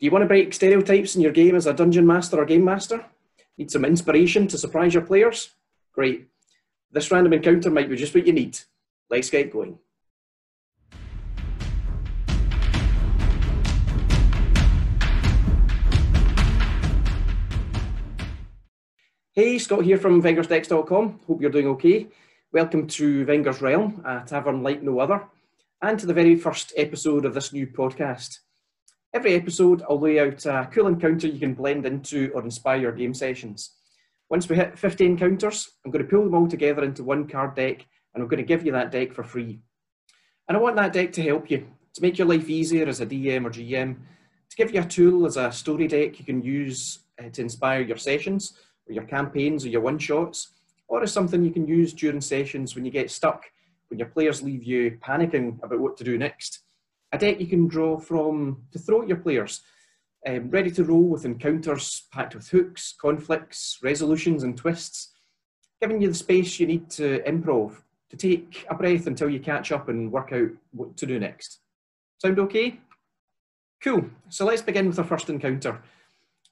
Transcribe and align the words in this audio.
Do 0.00 0.06
you 0.06 0.10
want 0.10 0.22
to 0.22 0.26
break 0.26 0.52
stereotypes 0.52 1.14
in 1.14 1.22
your 1.22 1.30
game 1.30 1.54
as 1.54 1.66
a 1.66 1.72
dungeon 1.72 2.04
master 2.04 2.36
or 2.36 2.44
game 2.44 2.64
master? 2.64 3.04
Need 3.56 3.70
some 3.70 3.84
inspiration 3.84 4.48
to 4.48 4.58
surprise 4.58 4.92
your 4.92 5.04
players? 5.04 5.50
Great. 5.92 6.26
This 6.90 7.12
random 7.12 7.32
encounter 7.32 7.70
might 7.70 7.88
be 7.88 7.94
just 7.94 8.12
what 8.12 8.26
you 8.26 8.32
need. 8.32 8.58
Let's 9.08 9.30
get 9.30 9.52
going. 9.52 9.78
Hey, 19.32 19.58
Scott 19.58 19.84
here 19.84 19.98
from 19.98 20.20
VengersDecks.com. 20.20 21.20
Hope 21.28 21.40
you're 21.40 21.50
doing 21.50 21.68
okay. 21.68 22.08
Welcome 22.52 22.88
to 22.88 23.24
Venger's 23.26 23.62
Realm, 23.62 24.02
a 24.04 24.24
tavern 24.26 24.64
like 24.64 24.82
no 24.82 24.98
other, 24.98 25.24
and 25.82 25.96
to 26.00 26.06
the 26.06 26.14
very 26.14 26.34
first 26.34 26.72
episode 26.76 27.24
of 27.24 27.34
this 27.34 27.52
new 27.52 27.68
podcast. 27.68 28.40
Every 29.14 29.34
episode, 29.34 29.84
I'll 29.88 30.00
lay 30.00 30.18
out 30.18 30.44
a 30.44 30.68
cool 30.72 30.88
encounter 30.88 31.28
you 31.28 31.38
can 31.38 31.54
blend 31.54 31.86
into 31.86 32.32
or 32.34 32.42
inspire 32.42 32.78
your 32.78 32.90
game 32.90 33.14
sessions. 33.14 33.76
Once 34.28 34.48
we 34.48 34.56
hit 34.56 34.76
15 34.76 35.12
encounters, 35.12 35.70
I'm 35.84 35.92
going 35.92 36.04
to 36.04 36.10
pull 36.10 36.24
them 36.24 36.34
all 36.34 36.48
together 36.48 36.82
into 36.82 37.04
one 37.04 37.28
card 37.28 37.54
deck 37.54 37.86
and 38.12 38.20
I'm 38.20 38.28
going 38.28 38.42
to 38.42 38.44
give 38.44 38.66
you 38.66 38.72
that 38.72 38.90
deck 38.90 39.12
for 39.12 39.22
free. 39.22 39.60
And 40.48 40.56
I 40.56 40.60
want 40.60 40.74
that 40.74 40.92
deck 40.92 41.12
to 41.12 41.22
help 41.22 41.48
you, 41.48 41.64
to 41.94 42.02
make 42.02 42.18
your 42.18 42.26
life 42.26 42.50
easier 42.50 42.88
as 42.88 43.00
a 43.00 43.06
DM 43.06 43.46
or 43.46 43.50
GM, 43.50 43.94
to 44.50 44.56
give 44.56 44.74
you 44.74 44.80
a 44.80 44.84
tool 44.84 45.26
as 45.26 45.36
a 45.36 45.52
story 45.52 45.86
deck 45.86 46.18
you 46.18 46.24
can 46.24 46.42
use 46.42 47.04
uh, 47.20 47.28
to 47.28 47.40
inspire 47.40 47.82
your 47.82 47.96
sessions, 47.96 48.58
or 48.88 48.94
your 48.94 49.04
campaigns, 49.04 49.64
or 49.64 49.68
your 49.68 49.80
one 49.80 50.00
shots, 50.00 50.54
or 50.88 51.04
as 51.04 51.12
something 51.12 51.44
you 51.44 51.52
can 51.52 51.68
use 51.68 51.92
during 51.92 52.20
sessions 52.20 52.74
when 52.74 52.84
you 52.84 52.90
get 52.90 53.12
stuck, 53.12 53.44
when 53.90 53.98
your 54.00 54.08
players 54.08 54.42
leave 54.42 54.64
you 54.64 54.98
panicking 55.00 55.62
about 55.62 55.78
what 55.78 55.96
to 55.98 56.02
do 56.02 56.18
next 56.18 56.63
a 57.14 57.18
deck 57.18 57.40
you 57.40 57.46
can 57.46 57.68
draw 57.68 57.96
from 57.96 58.64
to 58.72 58.78
throw 58.78 59.02
at 59.02 59.08
your 59.08 59.18
players, 59.18 59.62
um, 60.26 60.50
ready 60.50 60.70
to 60.72 60.82
roll 60.82 61.04
with 61.04 61.24
encounters 61.24 62.08
packed 62.12 62.34
with 62.34 62.48
hooks, 62.48 62.92
conflicts, 63.00 63.78
resolutions, 63.82 64.42
and 64.42 64.56
twists, 64.56 65.12
giving 65.80 66.02
you 66.02 66.08
the 66.08 66.14
space 66.14 66.58
you 66.58 66.66
need 66.66 66.90
to 66.90 67.20
improv, 67.20 67.76
to 68.10 68.16
take 68.16 68.66
a 68.68 68.74
breath 68.74 69.06
until 69.06 69.28
you 69.28 69.38
catch 69.38 69.70
up 69.70 69.88
and 69.88 70.10
work 70.10 70.32
out 70.32 70.50
what 70.72 70.96
to 70.96 71.06
do 71.06 71.20
next. 71.20 71.60
Sound 72.18 72.40
okay? 72.40 72.80
Cool. 73.80 74.06
So 74.28 74.44
let's 74.44 74.62
begin 74.62 74.88
with 74.88 74.98
our 74.98 75.04
first 75.04 75.30
encounter. 75.30 75.80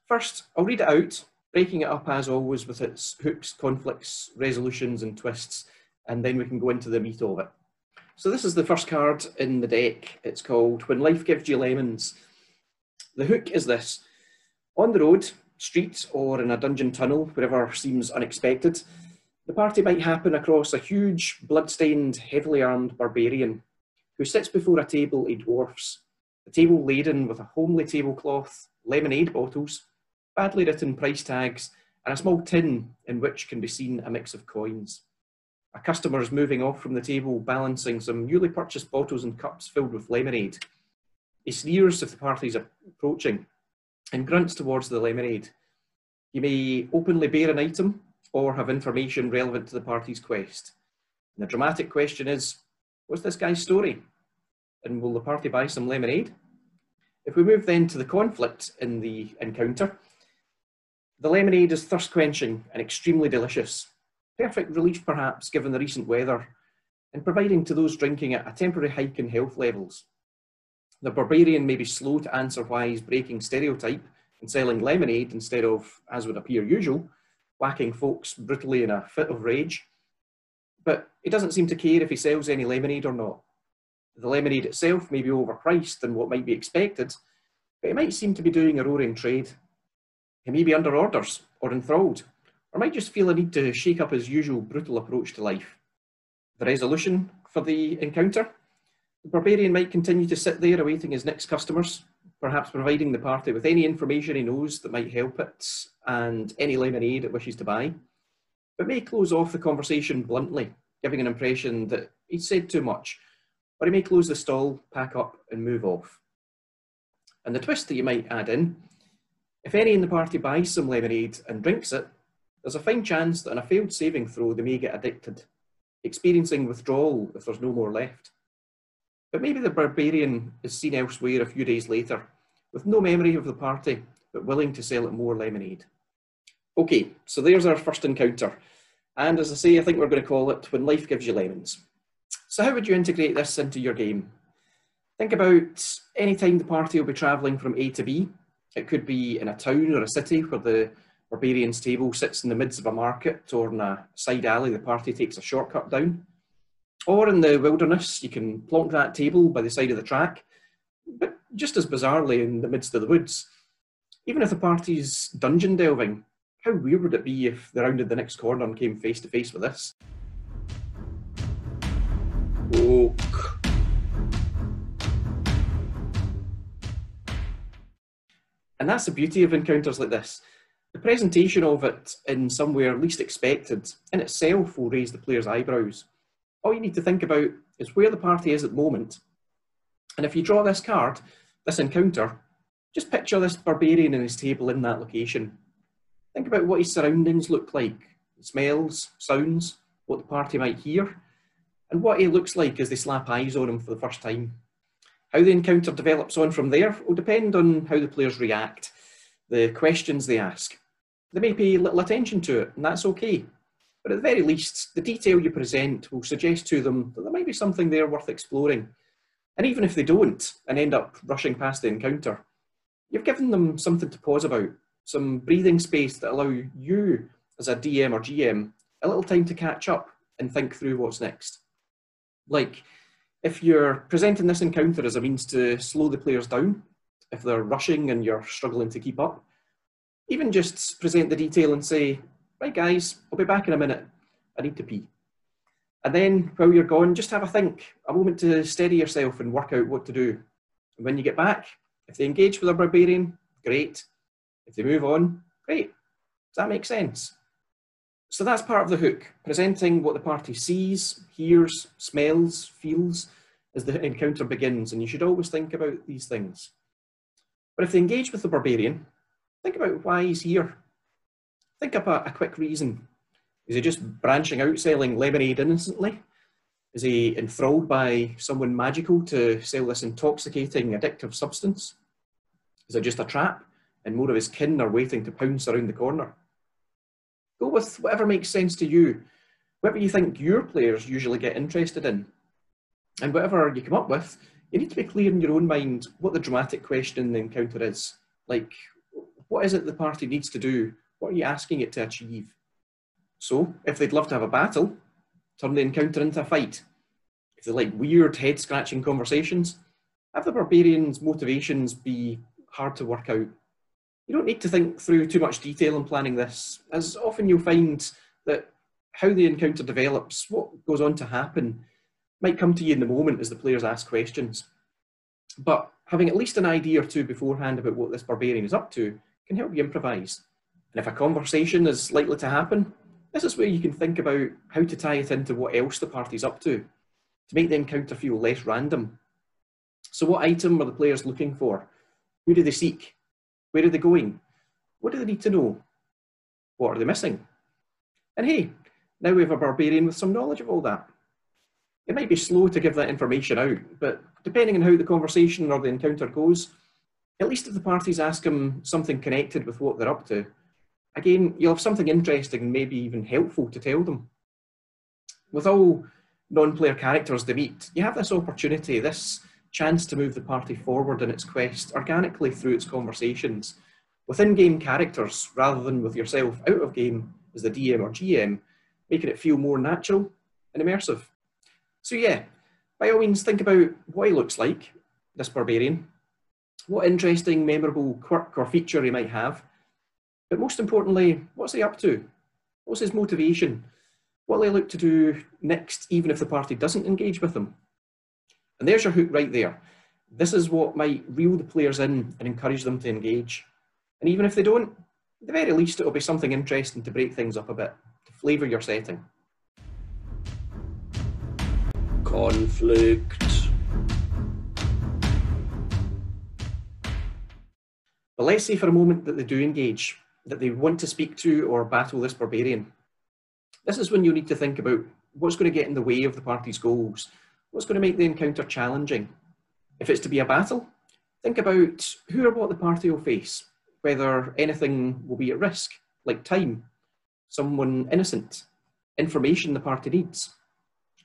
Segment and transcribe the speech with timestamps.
[0.07, 5.03] First, I'll read it out, breaking it up as always with its hooks, conflicts, resolutions,
[5.03, 5.65] and twists,
[6.07, 7.49] and then we can go into the meat of it.
[8.17, 10.21] So this is the first card in the deck.
[10.23, 12.15] It's called When Life Gives You Lemons.
[13.17, 14.01] The hook is this.
[14.77, 18.83] On the road, street, or in a dungeon tunnel, wherever seems unexpected,
[19.47, 23.63] the party might happen across a huge, blood-stained, heavily armed barbarian
[24.19, 26.01] who sits before a table of dwarfs,
[26.45, 29.85] the table laden with a homely tablecloth, lemonade bottles,
[30.37, 31.71] badly written price tags,
[32.05, 35.01] and a small tin in which can be seen a mix of coins.
[35.75, 39.67] A customer is moving off from the table, balancing some newly purchased bottles and cups
[39.67, 40.59] filled with lemonade.
[41.45, 43.47] He sneers if the party is approaching
[44.13, 45.49] and grunts towards the lemonade.
[46.33, 50.73] You may openly bear an item or have information relevant to the party's quest.
[51.37, 52.57] And the dramatic question is,
[53.07, 54.03] what's this guy's story?
[54.85, 56.35] And will the party buy some lemonade?
[57.25, 59.99] If we move then to the conflict in the encounter,
[61.21, 63.87] the lemonade is thirst quenching and extremely delicious.
[64.39, 66.49] Perfect relief, perhaps, given the recent weather,
[67.13, 70.05] and providing to those drinking it a temporary hike in health levels.
[71.03, 74.03] The barbarian may be slow to answer why he's breaking stereotype
[74.41, 77.09] and selling lemonade instead of, as would appear usual,
[77.59, 79.87] whacking folks brutally in a fit of rage.
[80.85, 83.41] But he doesn't seem to care if he sells any lemonade or not.
[84.17, 87.15] The lemonade itself may be overpriced than what might be expected,
[87.81, 89.51] but he might seem to be doing a roaring trade.
[90.45, 92.25] He may be under orders or enthralled,
[92.73, 95.77] or might just feel a need to shake up his usual brutal approach to life.
[96.59, 98.49] The resolution for the encounter?
[99.25, 102.05] The barbarian might continue to sit there awaiting his next customers,
[102.41, 105.67] perhaps providing the party with any information he knows that might help it
[106.07, 107.93] and any lemonade it wishes to buy,
[108.79, 113.19] but may close off the conversation bluntly, giving an impression that he's said too much,
[113.79, 116.19] or he may close the stall, pack up, and move off.
[117.45, 118.77] And the twist that you might add in
[119.65, 122.07] if any in the party buys some lemonade and drinks it,
[122.63, 125.43] there's a fine chance that in a failed saving throw they may get addicted,
[126.05, 128.31] experiencing withdrawal if there's no more left.
[129.33, 132.29] But maybe the barbarian is seen elsewhere a few days later,
[132.73, 134.03] with no memory of the party,
[134.33, 135.85] but willing to sell it more lemonade.
[136.77, 138.59] Okay, so there's our first encounter.
[139.17, 141.35] And as I say, I think we're going to call it When Life Gives You
[141.35, 141.79] Lemons.
[142.49, 144.31] So, how would you integrate this into your game?
[145.19, 148.29] Think about any time the party will be travelling from A to B.
[148.75, 150.91] It could be in a town or a city where the
[151.33, 154.79] Barbarian's table sits in the midst of a market or in a side alley the
[154.79, 156.27] party takes a shortcut down.
[157.07, 160.45] Or in the wilderness, you can plonk that table by the side of the track,
[161.07, 163.49] but just as bizarrely in the midst of the woods.
[164.27, 166.23] Even if the party's dungeon delving,
[166.67, 169.29] how weird would it be if they rounded the next corner and came face to
[169.29, 169.95] face with this?
[172.77, 173.59] Oak.
[178.79, 180.43] And that's the beauty of encounters like this.
[180.95, 186.05] The presentation of it in somewhere least expected in itself will raise the player's eyebrows.
[186.63, 189.21] All you need to think about is where the party is at the moment.
[190.17, 191.21] And if you draw this card,
[191.65, 192.39] this encounter,
[192.95, 195.57] just picture this barbarian and his table in that location.
[196.35, 197.97] Think about what his surroundings look like,
[198.41, 201.17] smells, sounds, what the party might hear,
[201.91, 204.55] and what he looks like as they slap eyes on him for the first time.
[205.31, 208.93] How the encounter develops on from there will depend on how the players react,
[209.49, 210.77] the questions they ask,
[211.33, 213.45] they may pay little attention to it, and that's okay.
[214.03, 217.33] But at the very least, the detail you present will suggest to them that there
[217.33, 218.89] might be something there worth exploring.
[219.57, 222.45] And even if they don't and end up rushing past the encounter,
[223.11, 224.71] you've given them something to pause about,
[225.05, 229.55] some breathing space that allow you as a DM or GM a little time to
[229.55, 230.09] catch up
[230.39, 231.59] and think through what's next.
[232.49, 232.83] Like,
[233.43, 236.83] if you're presenting this encounter as a means to slow the players down,
[237.31, 239.45] if they're rushing and you're struggling to keep up,
[240.29, 242.21] even just present the detail and say,
[242.61, 244.07] right guys, I'll be back in a minute.
[244.59, 245.07] I need to pee.
[246.05, 249.53] And then while you're gone, just have a think, a moment to steady yourself and
[249.53, 250.31] work out what to do.
[250.99, 251.67] And when you get back,
[252.09, 254.05] if they engage with a barbarian, great.
[254.67, 255.89] If they move on, great.
[255.89, 257.35] Does that make sense?
[258.29, 263.29] So that's part of the hook, presenting what the party sees, hears, smells, feels
[263.75, 264.93] as the encounter begins.
[264.93, 266.71] And you should always think about these things.
[267.77, 269.07] But if they engage with the barbarian,
[269.63, 270.77] think about why he's here.
[271.81, 273.07] Think up a, a quick reason.
[273.67, 276.21] Is he just branching out selling lemonade innocently?
[276.95, 281.95] Is he enthralled by someone magical to sell this intoxicating, addictive substance?
[282.89, 283.65] Is it just a trap
[284.05, 286.35] and more of his kin are waiting to pounce around the corner?
[287.61, 289.23] Go with whatever makes sense to you,
[289.81, 292.27] whatever you think your players usually get interested in.
[293.23, 294.37] And whatever you come up with,
[294.71, 297.39] you need to be clear in your own mind what the dramatic question in the
[297.39, 298.15] encounter is.
[298.49, 298.73] Like,
[299.53, 300.95] what is it the party needs to do?
[301.19, 302.53] What are you asking it to achieve?
[303.39, 304.97] So, if they'd love to have a battle,
[305.61, 306.83] turn the encounter into a fight.
[307.57, 309.79] If they like weird, head scratching conversations,
[310.35, 312.41] have the barbarians' motivations be
[312.71, 313.49] hard to work out
[314.27, 317.59] you don't need to think through too much detail in planning this, as often you'll
[317.59, 318.11] find
[318.47, 318.71] that
[319.13, 321.85] how the encounter develops, what goes on to happen,
[322.41, 324.65] might come to you in the moment as the players ask questions.
[325.59, 328.91] But having at least an idea or two beforehand about what this barbarian is up
[328.93, 329.19] to
[329.53, 330.41] can help you improvise.
[330.95, 332.93] And if a conversation is likely to happen,
[333.33, 336.07] this is where you can think about how to tie it into what else the
[336.07, 339.19] party's up to, to make the encounter feel less random.
[340.11, 341.87] So what item are the players looking for?
[342.47, 343.15] Who do they seek?
[343.73, 344.41] Where are they going?
[345.01, 345.83] What do they need to know?
[346.79, 347.47] What are they missing?
[348.37, 348.71] And hey,
[349.21, 351.07] now we have a barbarian with some knowledge of all that.
[352.07, 355.71] It might be slow to give that information out, but depending on how the conversation
[355.71, 356.71] or the encounter goes,
[357.43, 360.47] at least if the parties ask him something connected with what they're up to,
[361.17, 364.29] again, you'll have something interesting and maybe even helpful to tell them.
[365.51, 366.05] With all
[366.51, 369.41] non-player characters they meet, you have this opportunity, this
[369.71, 373.75] chance to move the party forward in its quest organically through its conversations
[374.29, 378.61] with in-game characters rather than with yourself out of game as the DM or GM,
[379.11, 380.31] making it feel more natural
[380.75, 381.23] and immersive.
[382.03, 382.45] So yeah,
[383.01, 384.93] by all means think about what he looks like,
[385.35, 386.07] this barbarian,
[386.89, 389.65] what interesting, memorable quirk or feature he might have,
[390.51, 392.25] but most importantly, what's he up to?
[392.85, 393.85] What's his motivation?
[394.47, 397.75] What will he look to do next, even if the party doesn't engage with him?
[398.79, 399.81] And there's your hook right there.
[400.31, 403.65] This is what might reel the players in and encourage them to engage.
[404.21, 404.91] And even if they don't,
[405.41, 407.95] at the very least, it'll be something interesting to break things up a bit,
[408.27, 409.25] to flavour your setting.
[412.25, 413.52] Conflict.
[418.43, 421.37] But let's say for a moment that they do engage, that they want to speak
[421.37, 422.93] to or battle this barbarian.
[423.87, 424.99] This is when you need to think about
[425.39, 427.29] what's going to get in the way of the party's goals
[427.71, 429.29] What's going to make the encounter challenging?
[430.01, 430.89] If it's to be a battle,
[431.45, 433.67] think about who or what the party will face,
[434.01, 435.93] whether anything will be at risk,
[436.25, 436.83] like time,
[437.49, 438.65] someone innocent,
[439.19, 440.51] information the party needs.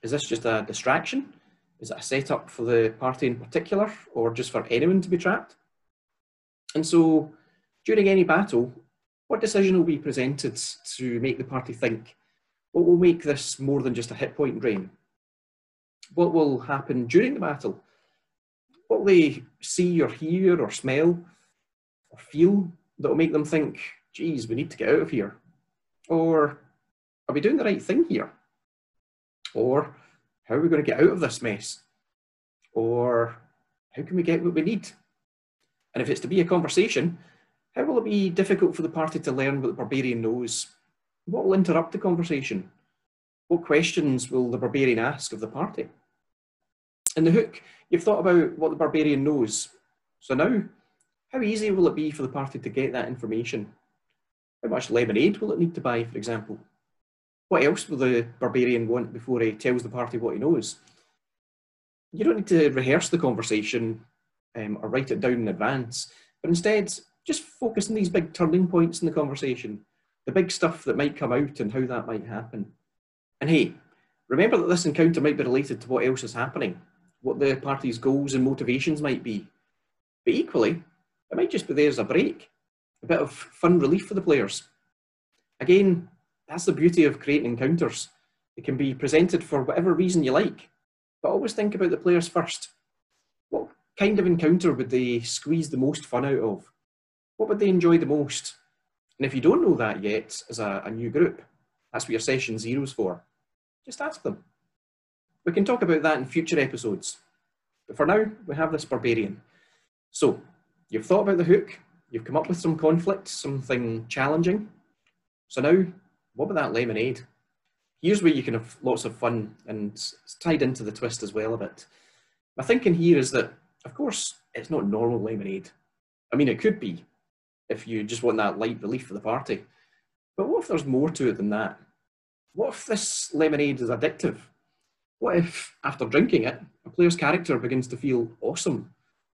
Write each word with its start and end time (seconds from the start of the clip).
Is 0.03 0.11
this 0.11 0.27
just 0.27 0.45
a 0.45 0.63
distraction? 0.67 1.33
Is 1.79 1.89
it 1.89 1.97
a 1.97 2.03
setup 2.03 2.47
for 2.47 2.63
the 2.63 2.93
party 2.99 3.25
in 3.25 3.37
particular, 3.37 3.91
or 4.13 4.31
just 4.31 4.51
for 4.51 4.67
anyone 4.69 5.01
to 5.01 5.09
be 5.09 5.17
trapped? 5.17 5.55
And 6.77 6.85
so, 6.85 7.31
during 7.85 8.07
any 8.07 8.23
battle, 8.23 8.71
what 9.27 9.41
decision 9.41 9.75
will 9.75 9.83
be 9.83 9.97
presented 9.97 10.55
to 10.97 11.19
make 11.19 11.39
the 11.39 11.43
party 11.43 11.73
think? 11.73 12.15
What 12.71 12.85
will 12.85 12.97
make 12.97 13.23
this 13.23 13.59
more 13.59 13.81
than 13.81 13.95
just 13.95 14.11
a 14.11 14.13
hit 14.13 14.37
point 14.37 14.59
drain? 14.61 14.91
what 16.13 16.33
will 16.33 16.59
happen 16.59 17.07
during 17.07 17.33
the 17.33 17.39
battle? 17.39 17.79
What 18.87 18.99
will 18.99 19.07
they 19.07 19.43
see 19.59 20.01
or 20.01 20.09
hear 20.09 20.61
or 20.61 20.71
smell 20.71 21.19
or 22.09 22.19
feel 22.19 22.71
that 22.99 23.09
will 23.09 23.15
make 23.15 23.33
them 23.33 23.45
think, 23.45 23.79
geez, 24.13 24.47
we 24.47 24.55
need 24.55 24.71
to 24.71 24.77
get 24.77 24.89
out 24.89 25.01
of 25.01 25.09
here? 25.09 25.35
Or 26.07 26.59
are 27.27 27.33
we 27.33 27.41
doing 27.41 27.57
the 27.57 27.65
right 27.65 27.81
thing 27.81 28.05
here? 28.05 28.31
Or 29.53 29.95
how 30.43 30.55
are 30.55 30.61
we 30.61 30.69
going 30.69 30.83
to 30.83 30.89
get 30.89 31.01
out 31.01 31.09
of 31.09 31.19
this 31.19 31.41
mess? 31.41 31.81
Or 32.71 33.35
how 33.95 34.03
can 34.03 34.15
we 34.15 34.23
get 34.23 34.43
what 34.43 34.53
we 34.53 34.61
need? 34.61 34.89
And 35.97 36.03
if 36.03 36.11
it's 36.11 36.21
to 36.21 36.27
be 36.27 36.41
a 36.41 36.45
conversation, 36.45 37.17
how 37.75 37.83
will 37.83 37.97
it 37.97 38.03
be 38.03 38.29
difficult 38.29 38.75
for 38.75 38.83
the 38.83 38.87
party 38.89 39.17
to 39.17 39.31
learn 39.31 39.63
what 39.63 39.69
the 39.69 39.73
barbarian 39.73 40.21
knows? 40.21 40.67
What 41.25 41.43
will 41.43 41.55
interrupt 41.55 41.91
the 41.91 41.97
conversation? 41.97 42.69
What 43.47 43.65
questions 43.65 44.29
will 44.29 44.51
the 44.51 44.59
barbarian 44.59 44.99
ask 44.99 45.33
of 45.33 45.39
the 45.39 45.47
party? 45.47 45.89
In 47.15 47.23
the 47.23 47.31
hook, 47.31 47.63
you've 47.89 48.03
thought 48.03 48.19
about 48.19 48.59
what 48.59 48.69
the 48.69 48.75
barbarian 48.75 49.23
knows. 49.23 49.69
So 50.19 50.35
now, 50.35 50.65
how 51.29 51.41
easy 51.41 51.71
will 51.71 51.87
it 51.87 51.95
be 51.95 52.11
for 52.11 52.21
the 52.21 52.29
party 52.29 52.59
to 52.59 52.69
get 52.69 52.91
that 52.93 53.07
information? 53.07 53.73
How 54.61 54.69
much 54.69 54.91
lemonade 54.91 55.39
will 55.39 55.51
it 55.51 55.57
need 55.57 55.73
to 55.73 55.81
buy, 55.81 56.03
for 56.03 56.17
example? 56.19 56.59
What 57.49 57.63
else 57.63 57.89
will 57.89 57.97
the 57.97 58.27
barbarian 58.39 58.87
want 58.87 59.13
before 59.13 59.39
he 59.39 59.53
tells 59.53 59.81
the 59.81 59.89
party 59.89 60.19
what 60.19 60.35
he 60.35 60.39
knows? 60.39 60.75
You 62.11 62.23
don't 62.23 62.35
need 62.35 62.47
to 62.49 62.69
rehearse 62.69 63.09
the 63.09 63.17
conversation 63.17 64.05
um, 64.55 64.77
or 64.81 64.89
write 64.89 65.11
it 65.11 65.19
down 65.19 65.33
in 65.33 65.47
advance, 65.47 66.11
but 66.41 66.49
instead, 66.49 66.93
just 67.25 67.43
focus 67.43 67.89
on 67.89 67.95
these 67.95 68.09
big 68.09 68.33
turning 68.33 68.67
points 68.67 69.01
in 69.01 69.05
the 69.05 69.13
conversation, 69.13 69.81
the 70.25 70.31
big 70.31 70.51
stuff 70.51 70.83
that 70.85 70.97
might 70.97 71.17
come 71.17 71.33
out 71.33 71.59
and 71.59 71.71
how 71.71 71.85
that 71.85 72.07
might 72.07 72.25
happen. 72.25 72.71
And 73.41 73.49
hey, 73.49 73.73
remember 74.29 74.57
that 74.57 74.67
this 74.67 74.85
encounter 74.85 75.21
might 75.21 75.37
be 75.37 75.43
related 75.43 75.81
to 75.81 75.89
what 75.89 76.05
else 76.05 76.23
is 76.23 76.33
happening 76.33 76.79
what 77.21 77.39
the 77.39 77.55
party's 77.55 77.97
goals 77.97 78.33
and 78.33 78.43
motivations 78.43 79.01
might 79.01 79.23
be. 79.23 79.47
But 80.25 80.33
equally, 80.33 80.83
It 81.29 81.35
might 81.35 81.49
just 81.49 81.67
be 81.67 81.73
there 81.73 81.89
as 81.89 81.99
a 81.99 82.05
break, 82.05 82.49
a 83.03 83.05
bit 83.05 83.19
of 83.19 83.31
fun 83.33 83.79
relief 83.79 84.07
for 84.07 84.13
the 84.13 84.21
players. 84.21 84.63
Again, 85.59 86.07
that's 86.47 86.63
the 86.63 86.71
beauty 86.71 87.03
of 87.03 87.19
creating 87.19 87.51
encounters. 87.51 88.07
It 88.55 88.63
can 88.63 88.77
be 88.77 88.93
presented 88.93 89.43
for 89.43 89.63
whatever 89.63 89.93
reason 89.93 90.23
you 90.23 90.31
like, 90.31 90.69
but 91.21 91.29
always 91.29 91.51
think 91.51 91.75
about 91.75 91.91
the 91.91 91.97
players 91.97 92.29
first. 92.29 92.69
Kind 93.97 94.19
of 94.19 94.27
encounter 94.27 94.73
would 94.73 94.89
they 94.89 95.19
squeeze 95.21 95.69
the 95.69 95.77
most 95.77 96.05
fun 96.05 96.25
out 96.25 96.39
of? 96.39 96.71
What 97.37 97.49
would 97.49 97.59
they 97.59 97.69
enjoy 97.69 97.97
the 97.97 98.05
most? 98.05 98.55
And 99.17 99.25
if 99.25 99.33
you 99.33 99.41
don't 99.41 99.61
know 99.61 99.75
that 99.75 100.03
yet 100.03 100.41
as 100.49 100.59
a, 100.59 100.83
a 100.85 100.91
new 100.91 101.09
group, 101.09 101.41
that's 101.91 102.05
what 102.05 102.11
your 102.11 102.19
session 102.19 102.59
zero's 102.59 102.93
for. 102.93 103.23
Just 103.85 104.01
ask 104.01 104.21
them. 104.21 104.43
We 105.45 105.53
can 105.53 105.65
talk 105.65 105.81
about 105.81 106.01
that 106.03 106.17
in 106.17 106.25
future 106.25 106.59
episodes. 106.59 107.17
But 107.87 107.97
for 107.97 108.05
now, 108.05 108.25
we 108.45 108.55
have 108.55 108.71
this 108.71 108.85
barbarian. 108.85 109.41
So, 110.11 110.41
you've 110.89 111.05
thought 111.05 111.21
about 111.21 111.37
the 111.37 111.43
hook, 111.43 111.79
you've 112.09 112.25
come 112.25 112.37
up 112.37 112.49
with 112.49 112.57
some 112.57 112.77
conflict, 112.77 113.27
something 113.27 114.05
challenging. 114.07 114.69
So 115.47 115.61
now, 115.61 115.85
what 116.35 116.51
about 116.51 116.55
that 116.55 116.73
lemonade? 116.73 117.21
Here's 118.01 118.21
where 118.21 118.33
you 118.33 118.43
can 118.43 118.53
have 118.53 118.77
lots 118.83 119.05
of 119.05 119.15
fun 119.15 119.55
and 119.65 119.91
it's 119.91 120.35
tied 120.39 120.61
into 120.61 120.83
the 120.83 120.91
twist 120.91 121.23
as 121.23 121.33
well 121.33 121.53
a 121.53 121.57
bit. 121.57 121.85
My 122.55 122.63
thinking 122.63 122.93
here 122.93 123.17
is 123.17 123.31
that, 123.31 123.53
of 123.85 123.93
course, 123.93 124.35
it's 124.53 124.69
not 124.69 124.87
normal 124.87 125.21
lemonade. 125.21 125.69
I 126.33 126.35
mean, 126.35 126.47
it 126.47 126.59
could 126.59 126.79
be 126.79 127.05
if 127.69 127.87
you 127.87 128.03
just 128.03 128.23
want 128.23 128.37
that 128.37 128.59
light 128.59 128.81
relief 128.81 129.07
for 129.07 129.13
the 129.13 129.19
party. 129.19 129.63
But 130.35 130.47
what 130.47 130.63
if 130.63 130.67
there's 130.67 130.85
more 130.85 131.09
to 131.09 131.29
it 131.29 131.37
than 131.37 131.49
that? 131.49 131.79
What 132.53 132.69
if 132.69 132.85
this 132.85 133.33
lemonade 133.33 133.81
is 133.81 133.89
addictive? 133.89 134.37
What 135.19 135.37
if, 135.37 135.75
after 135.83 136.05
drinking 136.05 136.43
it, 136.43 136.59
a 136.85 136.89
player's 136.89 137.15
character 137.15 137.57
begins 137.57 137.87
to 137.87 137.97
feel 137.97 138.29
awesome? 138.41 138.93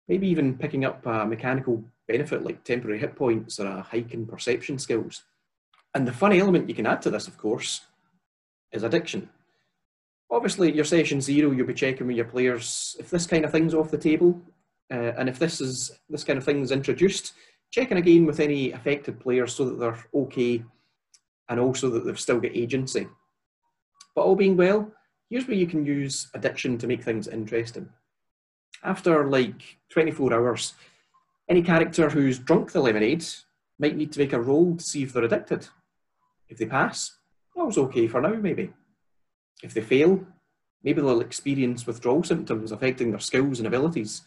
Maybe 0.08 0.28
even 0.28 0.58
picking 0.58 0.84
up 0.84 1.04
a 1.06 1.24
mechanical 1.26 1.82
benefit 2.06 2.42
like 2.44 2.64
temporary 2.64 2.98
hit 2.98 3.14
points 3.16 3.60
or 3.60 3.66
a 3.66 3.82
hike 3.82 4.12
in 4.12 4.26
perception 4.26 4.78
skills. 4.78 5.22
And 5.94 6.06
the 6.06 6.12
fun 6.12 6.32
element 6.32 6.68
you 6.68 6.74
can 6.74 6.86
add 6.86 7.02
to 7.02 7.10
this, 7.10 7.28
of 7.28 7.38
course, 7.38 7.82
is 8.72 8.82
addiction. 8.82 9.30
Obviously, 10.30 10.72
your 10.72 10.84
session 10.84 11.20
zero, 11.20 11.50
you'll 11.50 11.66
be 11.66 11.74
checking 11.74 12.06
with 12.06 12.16
your 12.16 12.24
players 12.24 12.96
if 13.00 13.10
this 13.10 13.26
kind 13.26 13.44
of 13.44 13.50
thing's 13.50 13.74
off 13.74 13.90
the 13.90 13.98
table, 13.98 14.40
uh, 14.92 15.12
and 15.18 15.28
if 15.28 15.38
this 15.38 15.60
is 15.60 15.90
this 16.08 16.24
kind 16.24 16.38
of 16.38 16.44
thing 16.44 16.60
is 16.60 16.70
introduced, 16.70 17.32
checking 17.70 17.96
again 17.96 18.26
with 18.26 18.38
any 18.38 18.70
affected 18.70 19.18
players 19.18 19.54
so 19.54 19.64
that 19.64 19.80
they're 19.80 20.04
okay, 20.14 20.62
and 21.48 21.58
also 21.58 21.90
that 21.90 22.04
they've 22.04 22.20
still 22.20 22.38
got 22.38 22.54
agency. 22.54 23.08
But 24.14 24.22
all 24.22 24.36
being 24.36 24.56
well, 24.56 24.92
here's 25.28 25.48
where 25.48 25.56
you 25.56 25.66
can 25.66 25.84
use 25.84 26.28
addiction 26.34 26.78
to 26.78 26.86
make 26.86 27.02
things 27.02 27.26
interesting. 27.26 27.88
After 28.84 29.28
like 29.28 29.78
24 29.90 30.32
hours, 30.32 30.74
any 31.48 31.62
character 31.62 32.08
who's 32.08 32.38
drunk 32.38 32.70
the 32.70 32.80
lemonade 32.80 33.24
might 33.80 33.96
need 33.96 34.12
to 34.12 34.20
make 34.20 34.32
a 34.32 34.40
roll 34.40 34.76
to 34.76 34.84
see 34.84 35.02
if 35.02 35.12
they're 35.12 35.24
addicted. 35.24 35.66
If 36.48 36.58
they 36.58 36.66
pass, 36.66 37.18
that 37.56 37.64
was 37.64 37.78
okay 37.78 38.06
for 38.06 38.20
now, 38.20 38.34
maybe. 38.34 38.72
If 39.62 39.74
they 39.74 39.80
fail, 39.80 40.26
maybe 40.82 41.00
they'll 41.00 41.20
experience 41.20 41.86
withdrawal 41.86 42.22
symptoms 42.22 42.72
affecting 42.72 43.10
their 43.10 43.20
skills 43.20 43.58
and 43.58 43.66
abilities. 43.66 44.22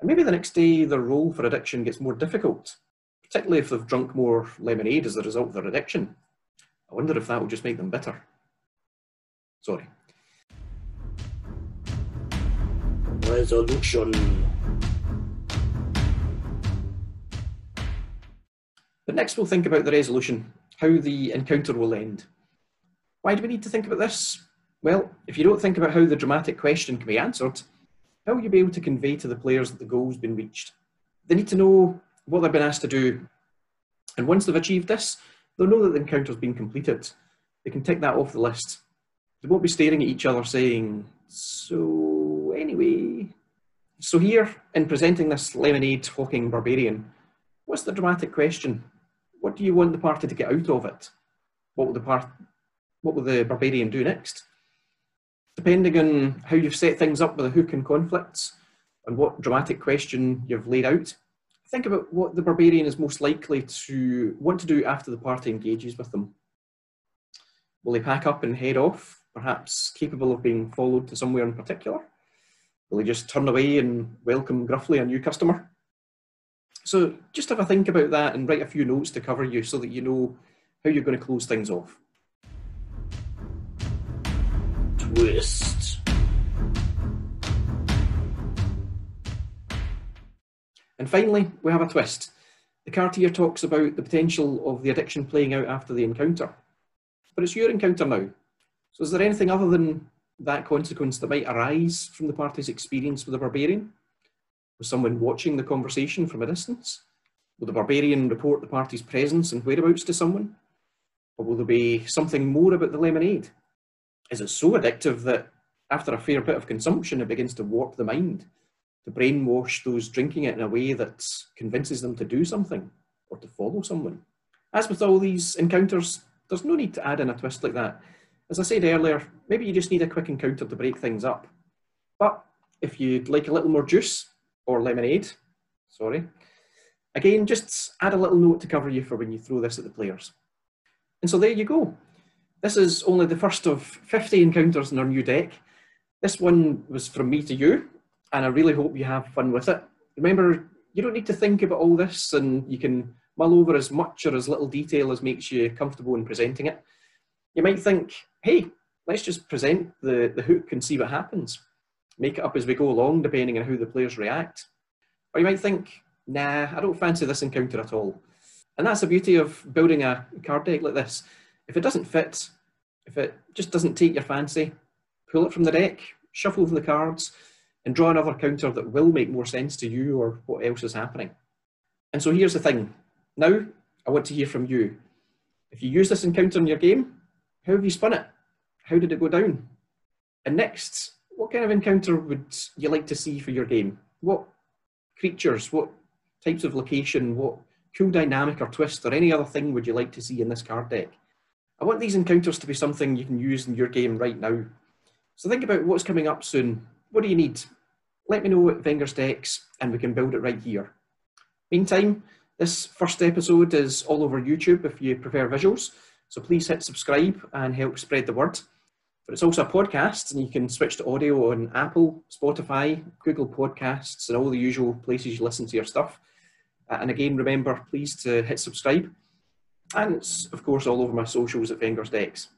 And 0.00 0.08
maybe 0.08 0.22
the 0.22 0.30
next 0.30 0.50
day 0.50 0.84
their 0.84 1.00
role 1.00 1.32
for 1.32 1.46
addiction 1.46 1.84
gets 1.84 2.00
more 2.00 2.14
difficult, 2.14 2.76
particularly 3.22 3.58
if 3.58 3.70
they've 3.70 3.86
drunk 3.86 4.14
more 4.14 4.50
lemonade 4.58 5.06
as 5.06 5.16
a 5.16 5.22
result 5.22 5.48
of 5.48 5.54
their 5.54 5.66
addiction. 5.66 6.16
I 6.90 6.94
wonder 6.94 7.16
if 7.16 7.26
that 7.26 7.40
will 7.40 7.48
just 7.48 7.64
make 7.64 7.76
them 7.76 7.90
bitter. 7.90 8.24
Sorry. 9.60 9.86
Resolution. 13.26 14.12
But 19.06 19.14
next 19.14 19.36
we'll 19.36 19.46
think 19.46 19.66
about 19.66 19.84
the 19.84 19.92
resolution 19.92 20.52
how 20.78 20.96
the 20.96 21.32
encounter 21.32 21.72
will 21.72 21.92
end. 21.92 22.24
Why 23.22 23.34
do 23.34 23.42
we 23.42 23.48
need 23.48 23.62
to 23.62 23.68
think 23.68 23.86
about 23.86 23.98
this? 23.98 24.42
Well, 24.82 25.10
if 25.26 25.36
you 25.36 25.44
don't 25.44 25.60
think 25.60 25.76
about 25.76 25.92
how 25.92 26.04
the 26.04 26.16
dramatic 26.16 26.58
question 26.58 26.96
can 26.96 27.06
be 27.06 27.18
answered, 27.18 27.60
how 28.26 28.34
will 28.34 28.42
you 28.42 28.50
be 28.50 28.60
able 28.60 28.72
to 28.72 28.80
convey 28.80 29.16
to 29.16 29.28
the 29.28 29.36
players 29.36 29.70
that 29.70 29.78
the 29.78 29.84
goal's 29.84 30.16
been 30.16 30.36
reached? 30.36 30.72
They 31.26 31.34
need 31.34 31.48
to 31.48 31.56
know 31.56 32.00
what 32.26 32.40
they've 32.40 32.52
been 32.52 32.62
asked 32.62 32.82
to 32.82 32.88
do. 32.88 33.26
And 34.16 34.26
once 34.26 34.46
they've 34.46 34.54
achieved 34.54 34.88
this, 34.88 35.16
they'll 35.56 35.66
know 35.66 35.82
that 35.82 35.90
the 35.90 36.00
encounter's 36.00 36.36
been 36.36 36.54
completed. 36.54 37.10
They 37.64 37.70
can 37.70 37.82
tick 37.82 38.00
that 38.00 38.14
off 38.14 38.32
the 38.32 38.40
list. 38.40 38.78
They 39.42 39.48
won't 39.48 39.62
be 39.62 39.68
staring 39.68 40.02
at 40.02 40.08
each 40.08 40.26
other 40.26 40.44
saying, 40.44 41.06
so 41.28 42.54
anyway. 42.56 43.28
So 44.00 44.18
here, 44.18 44.54
in 44.74 44.86
presenting 44.86 45.28
this 45.28 45.54
lemonade 45.54 46.06
hawking 46.06 46.50
barbarian, 46.50 47.10
what's 47.66 47.82
the 47.82 47.92
dramatic 47.92 48.32
question? 48.32 48.84
what 49.40 49.56
do 49.56 49.64
you 49.64 49.74
want 49.74 49.92
the 49.92 49.98
party 49.98 50.26
to 50.26 50.34
get 50.34 50.48
out 50.48 50.68
of 50.68 50.84
it? 50.84 51.10
What 51.74 51.86
will 51.86 51.94
the 51.94 52.00
part, 52.00 52.26
what 53.02 53.14
will 53.14 53.22
the 53.22 53.44
barbarian 53.44 53.90
do 53.90 54.04
next? 54.04 54.44
Depending 55.56 55.98
on 55.98 56.42
how 56.46 56.56
you've 56.56 56.76
set 56.76 56.98
things 56.98 57.20
up 57.20 57.36
with 57.36 57.46
the 57.46 57.50
hook 57.50 57.72
and 57.72 57.84
conflicts, 57.84 58.54
and 59.08 59.16
what 59.16 59.40
dramatic 59.40 59.80
question 59.80 60.42
you've 60.46 60.68
laid 60.68 60.84
out, 60.84 61.16
think 61.70 61.86
about 61.86 62.12
what 62.12 62.36
the 62.36 62.42
barbarian 62.42 62.86
is 62.86 62.98
most 62.98 63.20
likely 63.20 63.62
to 63.62 64.36
want 64.38 64.60
to 64.60 64.66
do 64.66 64.84
after 64.84 65.10
the 65.10 65.16
party 65.16 65.50
engages 65.50 65.96
with 65.96 66.10
them. 66.12 66.34
Will 67.82 67.94
they 67.94 68.00
pack 68.00 68.26
up 68.26 68.42
and 68.42 68.54
head 68.54 68.76
off, 68.76 69.22
perhaps 69.34 69.90
capable 69.90 70.30
of 70.30 70.42
being 70.42 70.70
followed 70.72 71.08
to 71.08 71.16
somewhere 71.16 71.44
in 71.44 71.54
particular? 71.54 72.00
Will 72.90 72.98
they 72.98 73.04
just 73.04 73.28
turn 73.28 73.48
away 73.48 73.78
and 73.78 74.14
welcome 74.24 74.66
gruffly 74.66 74.98
a 74.98 75.04
new 75.04 75.20
customer? 75.20 75.70
So 76.84 77.14
just 77.32 77.48
have 77.48 77.60
a 77.60 77.64
think 77.64 77.88
about 77.88 78.10
that 78.10 78.34
and 78.34 78.48
write 78.48 78.62
a 78.62 78.66
few 78.66 78.84
notes 78.84 79.10
to 79.12 79.20
cover 79.20 79.44
you 79.44 79.62
so 79.62 79.78
that 79.78 79.90
you 79.90 80.02
know 80.02 80.36
how 80.84 80.90
you're 80.90 81.04
going 81.04 81.18
to 81.18 81.24
close 81.24 81.46
things 81.46 81.70
off. 81.70 81.98
Twist. 85.18 85.98
And 90.96 91.10
finally, 91.10 91.50
we 91.64 91.72
have 91.72 91.80
a 91.80 91.88
twist. 91.88 92.30
The 92.84 92.92
Cartier 92.92 93.28
talks 93.28 93.64
about 93.64 93.96
the 93.96 94.02
potential 94.02 94.70
of 94.70 94.84
the 94.84 94.90
addiction 94.90 95.24
playing 95.24 95.54
out 95.54 95.66
after 95.66 95.92
the 95.92 96.04
encounter. 96.04 96.54
But 97.34 97.42
it's 97.42 97.56
your 97.56 97.68
encounter 97.68 98.04
now. 98.04 98.28
So 98.92 99.02
is 99.02 99.10
there 99.10 99.20
anything 99.20 99.50
other 99.50 99.66
than 99.66 100.08
that 100.38 100.64
consequence 100.64 101.18
that 101.18 101.30
might 101.30 101.48
arise 101.48 102.10
from 102.14 102.28
the 102.28 102.32
party's 102.32 102.68
experience 102.68 103.26
with 103.26 103.32
the 103.32 103.38
barbarian? 103.38 103.92
Was 104.78 104.86
someone 104.86 105.18
watching 105.18 105.56
the 105.56 105.64
conversation 105.64 106.28
from 106.28 106.42
a 106.42 106.46
distance? 106.46 107.02
Will 107.58 107.66
the 107.66 107.72
barbarian 107.72 108.28
report 108.28 108.60
the 108.60 108.68
party's 108.68 109.02
presence 109.02 109.50
and 109.50 109.66
whereabouts 109.66 110.04
to 110.04 110.14
someone? 110.14 110.54
Or 111.36 111.44
will 111.44 111.56
there 111.56 111.66
be 111.66 112.06
something 112.06 112.46
more 112.46 112.72
about 112.74 112.92
the 112.92 112.98
lemonade? 112.98 113.50
Is 114.30 114.40
it 114.40 114.48
so 114.48 114.72
addictive 114.72 115.22
that 115.22 115.48
after 115.90 116.12
a 116.12 116.20
fair 116.20 116.40
bit 116.40 116.56
of 116.56 116.66
consumption, 116.66 117.20
it 117.20 117.28
begins 117.28 117.54
to 117.54 117.64
warp 117.64 117.96
the 117.96 118.04
mind, 118.04 118.44
to 119.04 119.10
brainwash 119.10 119.84
those 119.84 120.08
drinking 120.08 120.44
it 120.44 120.54
in 120.54 120.60
a 120.60 120.68
way 120.68 120.92
that 120.92 121.24
convinces 121.56 122.02
them 122.02 122.14
to 122.16 122.24
do 122.24 122.44
something 122.44 122.90
or 123.30 123.38
to 123.38 123.48
follow 123.48 123.82
someone? 123.82 124.22
As 124.72 124.88
with 124.88 125.00
all 125.00 125.18
these 125.18 125.56
encounters, 125.56 126.20
there's 126.48 126.64
no 126.64 126.74
need 126.74 126.94
to 126.94 127.06
add 127.06 127.20
in 127.20 127.30
a 127.30 127.34
twist 127.34 127.62
like 127.62 127.74
that. 127.74 128.00
As 128.50 128.58
I 128.58 128.62
said 128.62 128.84
earlier, 128.84 129.26
maybe 129.48 129.66
you 129.66 129.72
just 129.72 129.90
need 129.90 130.02
a 130.02 130.06
quick 130.06 130.28
encounter 130.28 130.64
to 130.64 130.76
break 130.76 130.98
things 130.98 131.24
up. 131.24 131.46
But 132.18 132.44
if 132.82 133.00
you'd 133.00 133.28
like 133.28 133.48
a 133.48 133.52
little 133.52 133.70
more 133.70 133.82
juice, 133.82 134.26
or 134.68 134.82
lemonade, 134.82 135.32
sorry. 135.88 136.24
Again, 137.14 137.46
just 137.46 137.94
add 138.02 138.12
a 138.12 138.16
little 138.16 138.36
note 138.36 138.60
to 138.60 138.66
cover 138.66 138.90
you 138.90 139.02
for 139.02 139.16
when 139.16 139.32
you 139.32 139.38
throw 139.38 139.60
this 139.60 139.78
at 139.78 139.84
the 139.84 139.90
players. 139.90 140.32
And 141.22 141.30
so 141.30 141.38
there 141.38 141.50
you 141.50 141.64
go. 141.64 141.96
This 142.62 142.76
is 142.76 143.02
only 143.04 143.26
the 143.26 143.36
first 143.36 143.66
of 143.66 143.82
50 143.82 144.42
encounters 144.42 144.92
in 144.92 144.98
our 144.98 145.04
new 145.04 145.22
deck. 145.22 145.52
This 146.22 146.40
one 146.40 146.84
was 146.88 147.06
from 147.06 147.30
me 147.30 147.42
to 147.42 147.54
you, 147.54 147.88
and 148.32 148.44
I 148.44 148.48
really 148.48 148.74
hope 148.74 148.96
you 148.96 149.04
have 149.04 149.28
fun 149.28 149.52
with 149.52 149.68
it. 149.68 149.82
Remember, 150.16 150.68
you 150.92 151.02
don't 151.02 151.12
need 151.12 151.26
to 151.26 151.32
think 151.32 151.62
about 151.62 151.78
all 151.78 151.96
this, 151.96 152.32
and 152.32 152.70
you 152.70 152.78
can 152.78 153.14
mull 153.36 153.54
over 153.54 153.76
as 153.76 153.90
much 153.90 154.26
or 154.26 154.34
as 154.34 154.48
little 154.48 154.66
detail 154.66 155.12
as 155.12 155.22
makes 155.22 155.52
you 155.52 155.70
comfortable 155.70 156.16
in 156.16 156.24
presenting 156.24 156.66
it. 156.66 156.82
You 157.54 157.62
might 157.62 157.78
think, 157.78 158.14
hey, 158.42 158.66
let's 159.06 159.22
just 159.22 159.48
present 159.48 159.92
the, 160.02 160.32
the 160.34 160.42
hook 160.42 160.72
and 160.72 160.82
see 160.82 160.98
what 160.98 161.10
happens 161.10 161.60
make 162.18 162.38
it 162.38 162.44
up 162.44 162.56
as 162.56 162.66
we 162.66 162.74
go 162.74 162.90
along, 162.90 163.22
depending 163.22 163.58
on 163.58 163.64
how 163.64 163.76
the 163.76 163.86
players 163.86 164.18
react. 164.18 164.66
Or 165.32 165.40
you 165.40 165.46
might 165.46 165.60
think, 165.60 166.02
nah, 166.26 166.68
I 166.74 166.80
don't 166.80 166.98
fancy 166.98 167.26
this 167.26 167.42
encounter 167.42 167.80
at 167.80 167.92
all. 167.92 168.20
And 168.76 168.86
that's 168.86 169.00
the 169.00 169.06
beauty 169.06 169.36
of 169.36 169.72
building 169.72 170.02
a 170.02 170.26
card 170.44 170.64
deck 170.64 170.82
like 170.82 170.94
this. 170.94 171.22
If 171.68 171.76
it 171.76 171.82
doesn't 171.82 172.06
fit, 172.06 172.48
if 173.06 173.16
it 173.18 173.34
just 173.54 173.70
doesn't 173.70 173.94
take 173.94 174.14
your 174.14 174.22
fancy, 174.22 174.72
pull 175.30 175.46
it 175.46 175.52
from 175.52 175.64
the 175.64 175.72
deck, 175.72 176.00
shuffle 176.32 176.66
the 176.66 176.80
cards, 176.80 177.32
and 177.84 177.94
draw 177.94 178.10
another 178.10 178.34
counter 178.34 178.70
that 178.72 178.90
will 178.90 179.12
make 179.12 179.30
more 179.30 179.46
sense 179.46 179.76
to 179.76 179.88
you 179.88 180.20
or 180.20 180.40
what 180.46 180.64
else 180.64 180.82
is 180.82 180.92
happening. 180.92 181.30
And 182.12 182.22
so 182.22 182.32
here's 182.32 182.54
the 182.54 182.58
thing. 182.58 182.94
Now, 183.36 183.64
I 184.06 184.10
want 184.10 184.26
to 184.26 184.34
hear 184.34 184.46
from 184.46 184.66
you. 184.66 184.96
If 185.70 185.82
you 185.82 185.90
use 185.90 186.08
this 186.08 186.24
encounter 186.24 186.58
in 186.58 186.66
your 186.66 186.78
game, 186.78 187.14
how 187.66 187.72
have 187.72 187.84
you 187.84 187.90
spun 187.90 188.14
it? 188.14 188.26
How 188.84 188.98
did 188.98 189.12
it 189.12 189.20
go 189.20 189.28
down? 189.28 189.68
And 190.44 190.56
next, 190.56 191.12
what 191.36 191.52
kind 191.52 191.64
of 191.64 191.70
encounter 191.70 192.16
would 192.16 192.56
you 192.76 192.88
like 192.88 193.06
to 193.08 193.14
see 193.14 193.38
for 193.38 193.50
your 193.50 193.66
game? 193.66 193.98
What 194.20 194.44
creatures, 195.18 195.72
what 195.72 195.90
types 196.44 196.64
of 196.64 196.74
location, 196.74 197.36
what 197.36 197.58
cool 197.96 198.10
dynamic 198.10 198.60
or 198.60 198.68
twist 198.68 199.04
or 199.04 199.12
any 199.12 199.32
other 199.32 199.44
thing 199.44 199.74
would 199.74 199.86
you 199.86 199.92
like 199.92 200.12
to 200.12 200.22
see 200.22 200.40
in 200.40 200.48
this 200.48 200.62
card 200.62 200.88
deck? 200.88 201.08
I 201.80 201.84
want 201.84 202.00
these 202.00 202.16
encounters 202.16 202.58
to 202.58 202.66
be 202.66 202.74
something 202.74 203.16
you 203.16 203.24
can 203.24 203.38
use 203.38 203.68
in 203.68 203.76
your 203.76 203.88
game 203.88 204.18
right 204.18 204.38
now. 204.38 204.64
So 205.36 205.48
think 205.48 205.62
about 205.62 205.84
what's 205.84 206.02
coming 206.02 206.26
up 206.26 206.42
soon. 206.42 206.86
What 207.10 207.22
do 207.22 207.28
you 207.28 207.36
need? 207.36 207.60
Let 208.28 208.42
me 208.42 208.48
know 208.48 208.68
at 208.70 208.78
Venger's 208.78 209.12
Decks 209.12 209.64
and 209.80 209.92
we 209.92 209.98
can 209.98 210.12
build 210.12 210.34
it 210.34 210.40
right 210.40 210.58
here. 210.58 210.92
Meantime, 211.70 212.24
this 212.58 212.86
first 212.86 213.22
episode 213.22 213.72
is 213.74 214.02
all 214.02 214.24
over 214.24 214.40
YouTube 214.40 214.84
if 214.84 215.00
you 215.00 215.16
prefer 215.16 215.48
visuals. 215.48 215.92
So 216.28 216.40
please 216.40 216.66
hit 216.66 216.82
subscribe 216.82 217.40
and 217.52 217.74
help 217.74 217.98
spread 217.98 218.26
the 218.26 218.32
word. 218.32 218.58
But 219.26 219.34
it's 219.34 219.42
also 219.42 219.62
a 219.62 219.70
podcast 219.70 220.32
and 220.32 220.42
you 220.42 220.50
can 220.50 220.68
switch 220.68 220.96
to 220.96 221.06
audio 221.06 221.52
on 221.52 221.70
Apple, 221.74 222.24
Spotify, 222.30 223.04
Google 223.20 223.46
Podcasts, 223.46 224.28
and 224.28 224.36
all 224.36 224.50
the 224.50 224.58
usual 224.58 224.94
places 224.94 225.38
you 225.38 225.44
listen 225.44 225.66
to 225.66 225.76
your 225.76 225.84
stuff. 225.84 226.18
Uh, 226.90 226.98
and 227.00 227.10
again, 227.10 227.36
remember, 227.36 227.86
please 227.90 228.16
to 228.22 228.42
hit 228.42 228.58
subscribe. 228.58 229.08
And 229.94 230.16
it's, 230.16 230.46
of 230.52 230.64
course, 230.64 230.86
all 230.86 231.02
over 231.02 231.12
my 231.12 231.24
socials 231.24 231.70
at 231.70 231.80
Venger's 231.80 232.10
Decks. 232.10 232.48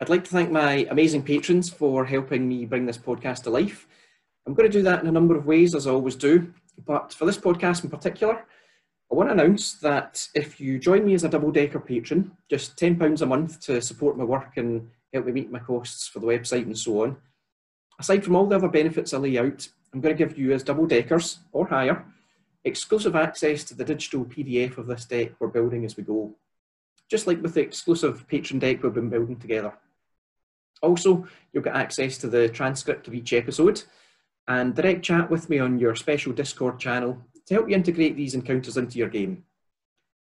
I'd 0.00 0.08
like 0.08 0.24
to 0.24 0.30
thank 0.30 0.50
my 0.50 0.86
amazing 0.90 1.22
patrons 1.22 1.70
for 1.70 2.04
helping 2.04 2.48
me 2.48 2.64
bring 2.66 2.86
this 2.86 2.98
podcast 2.98 3.42
to 3.44 3.50
life. 3.50 3.86
I'm 4.46 4.54
going 4.54 4.70
to 4.70 4.78
do 4.78 4.82
that 4.82 5.02
in 5.02 5.08
a 5.08 5.12
number 5.12 5.36
of 5.36 5.46
ways, 5.46 5.74
as 5.74 5.86
I 5.86 5.90
always 5.90 6.16
do. 6.16 6.52
But 6.86 7.12
for 7.12 7.24
this 7.24 7.38
podcast 7.38 7.84
in 7.84 7.90
particular, 7.90 8.44
I 9.10 9.14
want 9.14 9.28
to 9.28 9.32
announce 9.32 9.74
that 9.74 10.26
if 10.34 10.60
you 10.60 10.78
join 10.78 11.04
me 11.04 11.14
as 11.14 11.24
a 11.24 11.28
double 11.28 11.50
decker 11.50 11.80
patron, 11.80 12.32
just 12.48 12.76
£10 12.76 13.20
a 13.20 13.26
month 13.26 13.60
to 13.62 13.80
support 13.82 14.16
my 14.16 14.24
work 14.24 14.56
and 14.56 14.88
help 15.12 15.26
me 15.26 15.32
meet 15.32 15.50
my 15.50 15.58
costs 15.58 16.08
for 16.08 16.20
the 16.20 16.26
website 16.26 16.62
and 16.62 16.78
so 16.78 17.02
on, 17.04 17.16
aside 17.98 18.24
from 18.24 18.36
all 18.36 18.46
the 18.46 18.56
other 18.56 18.68
benefits 18.68 19.12
I 19.12 19.18
lay 19.18 19.36
out, 19.38 19.68
I'm 19.92 20.00
going 20.00 20.16
to 20.16 20.26
give 20.26 20.38
you 20.38 20.52
as 20.52 20.62
double 20.62 20.86
deckers 20.86 21.40
or 21.52 21.66
higher 21.66 22.04
exclusive 22.64 23.16
access 23.16 23.64
to 23.64 23.74
the 23.74 23.84
digital 23.84 24.24
PDF 24.24 24.78
of 24.78 24.86
this 24.86 25.04
deck 25.04 25.32
we're 25.38 25.48
building 25.48 25.84
as 25.84 25.96
we 25.96 26.02
go, 26.02 26.34
just 27.10 27.26
like 27.26 27.42
with 27.42 27.54
the 27.54 27.60
exclusive 27.60 28.26
patron 28.28 28.58
deck 28.58 28.82
we've 28.82 28.94
been 28.94 29.10
building 29.10 29.36
together. 29.36 29.72
Also, 30.82 31.26
you'll 31.52 31.62
get 31.62 31.76
access 31.76 32.16
to 32.18 32.28
the 32.28 32.48
transcript 32.48 33.08
of 33.08 33.14
each 33.14 33.32
episode 33.32 33.82
and 34.48 34.74
direct 34.74 35.02
chat 35.02 35.30
with 35.30 35.50
me 35.50 35.58
on 35.58 35.78
your 35.78 35.94
special 35.94 36.32
Discord 36.32 36.78
channel 36.78 37.18
to 37.46 37.54
help 37.54 37.68
you 37.68 37.74
integrate 37.74 38.16
these 38.16 38.34
encounters 38.34 38.76
into 38.76 38.98
your 38.98 39.08
game. 39.08 39.44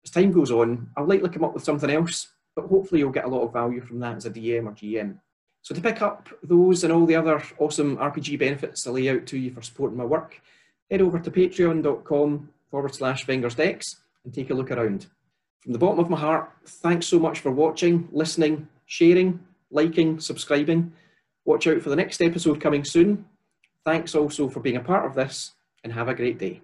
As 0.05 0.11
time 0.11 0.33
goes 0.33 0.51
on, 0.51 0.89
I'll 0.97 1.07
likely 1.07 1.29
come 1.29 1.45
up 1.45 1.53
with 1.53 1.65
something 1.65 1.91
else, 1.91 2.29
but 2.55 2.67
hopefully 2.67 3.01
you'll 3.01 3.11
get 3.11 3.25
a 3.25 3.29
lot 3.29 3.43
of 3.43 3.53
value 3.53 3.81
from 3.81 3.99
that 4.01 4.17
as 4.17 4.27
a 4.27 4.31
DM 4.31 4.67
or 4.67 4.73
GM. 4.73 5.19
So 5.63 5.75
to 5.75 5.81
pick 5.81 6.01
up 6.01 6.29
those 6.43 6.85
and 6.85 6.93
all 6.93 7.05
the 7.05 7.17
other 7.17 7.43
awesome 7.59 7.97
RPG 7.99 8.39
benefits 8.39 8.87
I 8.87 8.91
lay 8.91 9.11
out 9.11 9.27
to 9.27 9.37
you 9.37 9.51
for 9.51 9.61
supporting 9.63 9.99
my 9.99 10.05
work, 10.05 10.41
head 10.91 11.03
over 11.03 11.19
to 11.19 11.31
patreon.com 11.31 12.49
forward 12.71 12.95
slash 12.95 13.27
Venger's 13.27 13.57
Decks 13.57 13.97
and 14.25 14.33
take 14.33 14.51
a 14.51 14.55
look 14.55 14.71
around. 14.71 15.07
From 15.61 15.73
the 15.73 15.79
bottom 15.79 15.99
of 15.99 16.11
my 16.11 16.19
heart, 16.19 16.51
thanks 16.67 17.07
so 17.07 17.19
much 17.19 17.41
for 17.41 17.51
watching, 17.51 18.09
listening, 18.13 18.69
sharing, 18.87 19.41
liking, 19.71 20.21
subscribing. 20.21 20.93
Watch 21.45 21.67
out 21.67 21.83
for 21.83 21.91
the 21.91 21.97
next 21.97 22.23
episode 22.23 22.61
coming 22.61 22.85
soon. 22.85 23.25
Thanks 23.85 24.15
also 24.15 24.49
for 24.49 24.61
being 24.61 24.77
a 24.77 24.81
part 24.81 25.07
of 25.07 25.15
this 25.15 25.53
and 25.83 25.93
have 25.93 26.09
a 26.09 26.15
great 26.15 26.39
day. 26.39 26.61